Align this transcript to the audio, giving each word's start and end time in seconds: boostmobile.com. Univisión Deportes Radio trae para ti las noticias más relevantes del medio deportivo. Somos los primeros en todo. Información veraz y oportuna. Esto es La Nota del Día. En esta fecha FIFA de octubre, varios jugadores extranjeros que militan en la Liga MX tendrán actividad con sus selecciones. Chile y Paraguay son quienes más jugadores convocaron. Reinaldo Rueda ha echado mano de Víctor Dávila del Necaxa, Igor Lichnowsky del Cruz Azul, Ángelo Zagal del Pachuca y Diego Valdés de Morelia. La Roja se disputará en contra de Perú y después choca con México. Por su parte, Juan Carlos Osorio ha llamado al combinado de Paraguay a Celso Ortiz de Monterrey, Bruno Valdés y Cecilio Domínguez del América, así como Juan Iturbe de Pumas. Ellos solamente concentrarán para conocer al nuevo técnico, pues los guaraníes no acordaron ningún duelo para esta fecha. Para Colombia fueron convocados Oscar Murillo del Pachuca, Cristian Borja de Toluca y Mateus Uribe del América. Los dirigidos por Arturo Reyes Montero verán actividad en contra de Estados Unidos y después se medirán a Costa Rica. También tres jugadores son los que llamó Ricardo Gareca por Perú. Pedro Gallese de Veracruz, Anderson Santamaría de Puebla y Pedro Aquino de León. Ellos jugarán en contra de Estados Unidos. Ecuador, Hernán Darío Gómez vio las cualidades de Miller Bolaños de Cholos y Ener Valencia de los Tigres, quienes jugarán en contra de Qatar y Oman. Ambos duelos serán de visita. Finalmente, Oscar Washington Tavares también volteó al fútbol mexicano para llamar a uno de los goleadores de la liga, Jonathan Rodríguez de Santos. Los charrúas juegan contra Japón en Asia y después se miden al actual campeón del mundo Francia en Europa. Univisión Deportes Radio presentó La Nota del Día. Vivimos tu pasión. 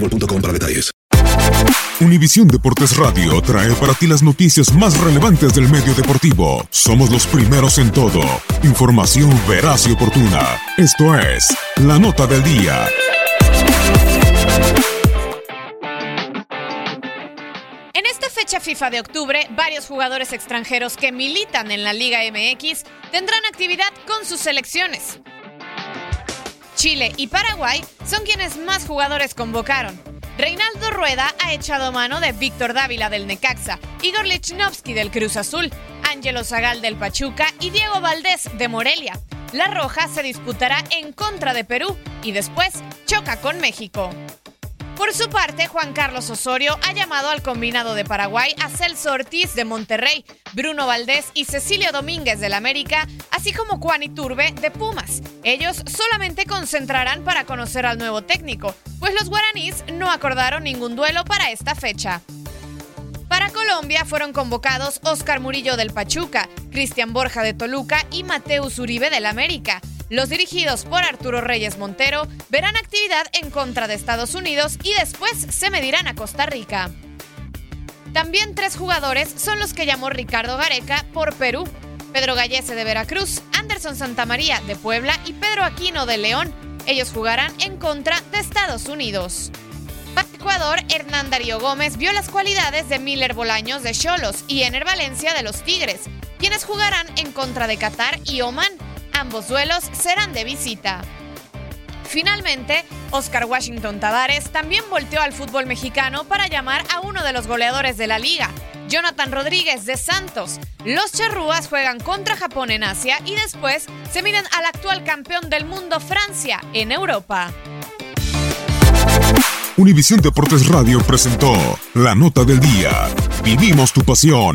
boostmobile.com. 0.00 0.36
Univisión 2.00 2.46
Deportes 2.46 2.96
Radio 2.96 3.40
trae 3.40 3.72
para 3.74 3.94
ti 3.94 4.06
las 4.06 4.22
noticias 4.22 4.72
más 4.74 4.98
relevantes 5.00 5.54
del 5.54 5.68
medio 5.68 5.94
deportivo. 5.94 6.66
Somos 6.70 7.10
los 7.10 7.26
primeros 7.26 7.78
en 7.78 7.90
todo. 7.90 8.20
Información 8.62 9.30
veraz 9.48 9.86
y 9.86 9.92
oportuna. 9.92 10.60
Esto 10.76 11.18
es 11.18 11.46
La 11.76 11.98
Nota 11.98 12.26
del 12.26 12.42
Día. 12.42 12.86
En 17.94 18.04
esta 18.04 18.28
fecha 18.28 18.60
FIFA 18.60 18.90
de 18.90 19.00
octubre, 19.00 19.46
varios 19.52 19.86
jugadores 19.86 20.34
extranjeros 20.34 20.98
que 20.98 21.12
militan 21.12 21.70
en 21.70 21.82
la 21.82 21.94
Liga 21.94 22.18
MX 22.30 22.84
tendrán 23.10 23.40
actividad 23.50 23.88
con 24.06 24.26
sus 24.26 24.40
selecciones. 24.40 25.20
Chile 26.76 27.12
y 27.16 27.28
Paraguay 27.28 27.82
son 28.06 28.22
quienes 28.24 28.58
más 28.58 28.86
jugadores 28.86 29.34
convocaron. 29.34 29.98
Reinaldo 30.38 30.90
Rueda 30.90 31.34
ha 31.42 31.54
echado 31.54 31.90
mano 31.90 32.20
de 32.20 32.32
Víctor 32.32 32.74
Dávila 32.74 33.08
del 33.08 33.26
Necaxa, 33.26 33.80
Igor 34.02 34.26
Lichnowsky 34.26 34.92
del 34.92 35.10
Cruz 35.10 35.38
Azul, 35.38 35.72
Ángelo 36.04 36.44
Zagal 36.44 36.82
del 36.82 36.96
Pachuca 36.96 37.46
y 37.60 37.70
Diego 37.70 38.00
Valdés 38.02 38.50
de 38.58 38.68
Morelia. 38.68 39.18
La 39.52 39.68
Roja 39.68 40.08
se 40.08 40.22
disputará 40.22 40.84
en 40.90 41.12
contra 41.12 41.54
de 41.54 41.64
Perú 41.64 41.96
y 42.22 42.32
después 42.32 42.74
choca 43.06 43.40
con 43.40 43.58
México. 43.58 44.10
Por 44.96 45.12
su 45.12 45.28
parte, 45.28 45.66
Juan 45.66 45.92
Carlos 45.92 46.30
Osorio 46.30 46.78
ha 46.82 46.92
llamado 46.94 47.28
al 47.28 47.42
combinado 47.42 47.94
de 47.94 48.06
Paraguay 48.06 48.54
a 48.62 48.70
Celso 48.70 49.12
Ortiz 49.12 49.54
de 49.54 49.66
Monterrey, 49.66 50.24
Bruno 50.54 50.86
Valdés 50.86 51.26
y 51.34 51.44
Cecilio 51.44 51.92
Domínguez 51.92 52.40
del 52.40 52.54
América, 52.54 53.06
así 53.30 53.52
como 53.52 53.78
Juan 53.78 54.02
Iturbe 54.02 54.52
de 54.52 54.70
Pumas. 54.70 55.20
Ellos 55.44 55.82
solamente 55.86 56.46
concentrarán 56.46 57.24
para 57.24 57.44
conocer 57.44 57.84
al 57.84 57.98
nuevo 57.98 58.22
técnico, 58.22 58.74
pues 58.98 59.12
los 59.12 59.28
guaraníes 59.28 59.84
no 59.92 60.10
acordaron 60.10 60.64
ningún 60.64 60.96
duelo 60.96 61.24
para 61.24 61.50
esta 61.50 61.74
fecha. 61.74 62.22
Para 63.28 63.50
Colombia 63.50 64.06
fueron 64.06 64.32
convocados 64.32 65.00
Oscar 65.04 65.40
Murillo 65.40 65.76
del 65.76 65.92
Pachuca, 65.92 66.48
Cristian 66.70 67.12
Borja 67.12 67.42
de 67.42 67.52
Toluca 67.52 68.06
y 68.10 68.24
Mateus 68.24 68.78
Uribe 68.78 69.10
del 69.10 69.26
América. 69.26 69.82
Los 70.08 70.28
dirigidos 70.28 70.84
por 70.84 71.04
Arturo 71.04 71.40
Reyes 71.40 71.78
Montero 71.78 72.26
verán 72.48 72.76
actividad 72.76 73.26
en 73.32 73.50
contra 73.50 73.88
de 73.88 73.94
Estados 73.94 74.34
Unidos 74.34 74.78
y 74.82 74.94
después 74.94 75.32
se 75.50 75.70
medirán 75.70 76.06
a 76.06 76.14
Costa 76.14 76.46
Rica. 76.46 76.90
También 78.12 78.54
tres 78.54 78.76
jugadores 78.76 79.28
son 79.36 79.58
los 79.58 79.74
que 79.74 79.86
llamó 79.86 80.10
Ricardo 80.10 80.56
Gareca 80.56 81.04
por 81.12 81.34
Perú. 81.34 81.68
Pedro 82.12 82.34
Gallese 82.34 82.74
de 82.74 82.84
Veracruz, 82.84 83.42
Anderson 83.58 83.96
Santamaría 83.96 84.60
de 84.66 84.76
Puebla 84.76 85.18
y 85.26 85.32
Pedro 85.34 85.64
Aquino 85.64 86.06
de 86.06 86.16
León. 86.16 86.54
Ellos 86.86 87.10
jugarán 87.12 87.52
en 87.60 87.76
contra 87.76 88.20
de 88.32 88.38
Estados 88.38 88.86
Unidos. 88.86 89.50
Ecuador, 90.46 90.78
Hernán 90.90 91.28
Darío 91.28 91.58
Gómez 91.58 91.96
vio 91.96 92.12
las 92.12 92.28
cualidades 92.28 92.88
de 92.88 93.00
Miller 93.00 93.34
Bolaños 93.34 93.82
de 93.82 93.90
Cholos 93.90 94.44
y 94.46 94.62
Ener 94.62 94.84
Valencia 94.84 95.34
de 95.34 95.42
los 95.42 95.62
Tigres, 95.62 96.02
quienes 96.38 96.64
jugarán 96.64 97.04
en 97.18 97.32
contra 97.32 97.66
de 97.66 97.76
Qatar 97.76 98.20
y 98.26 98.42
Oman. 98.42 98.70
Ambos 99.18 99.48
duelos 99.48 99.84
serán 99.92 100.34
de 100.34 100.44
visita. 100.44 101.00
Finalmente, 102.04 102.84
Oscar 103.10 103.46
Washington 103.46 103.98
Tavares 103.98 104.50
también 104.50 104.84
volteó 104.90 105.22
al 105.22 105.32
fútbol 105.32 105.66
mexicano 105.66 106.24
para 106.24 106.48
llamar 106.48 106.84
a 106.94 107.00
uno 107.00 107.24
de 107.24 107.32
los 107.32 107.46
goleadores 107.46 107.96
de 107.96 108.06
la 108.06 108.18
liga, 108.18 108.50
Jonathan 108.88 109.32
Rodríguez 109.32 109.86
de 109.86 109.96
Santos. 109.96 110.60
Los 110.84 111.12
charrúas 111.12 111.66
juegan 111.66 111.98
contra 111.98 112.36
Japón 112.36 112.70
en 112.70 112.84
Asia 112.84 113.18
y 113.24 113.34
después 113.34 113.86
se 114.12 114.22
miden 114.22 114.44
al 114.56 114.66
actual 114.66 115.02
campeón 115.02 115.48
del 115.48 115.64
mundo 115.64 115.98
Francia 115.98 116.60
en 116.74 116.92
Europa. 116.92 117.50
Univisión 119.78 120.20
Deportes 120.20 120.68
Radio 120.68 121.00
presentó 121.00 121.54
La 121.94 122.14
Nota 122.14 122.44
del 122.44 122.60
Día. 122.60 123.08
Vivimos 123.42 123.92
tu 123.92 124.02
pasión. 124.02 124.54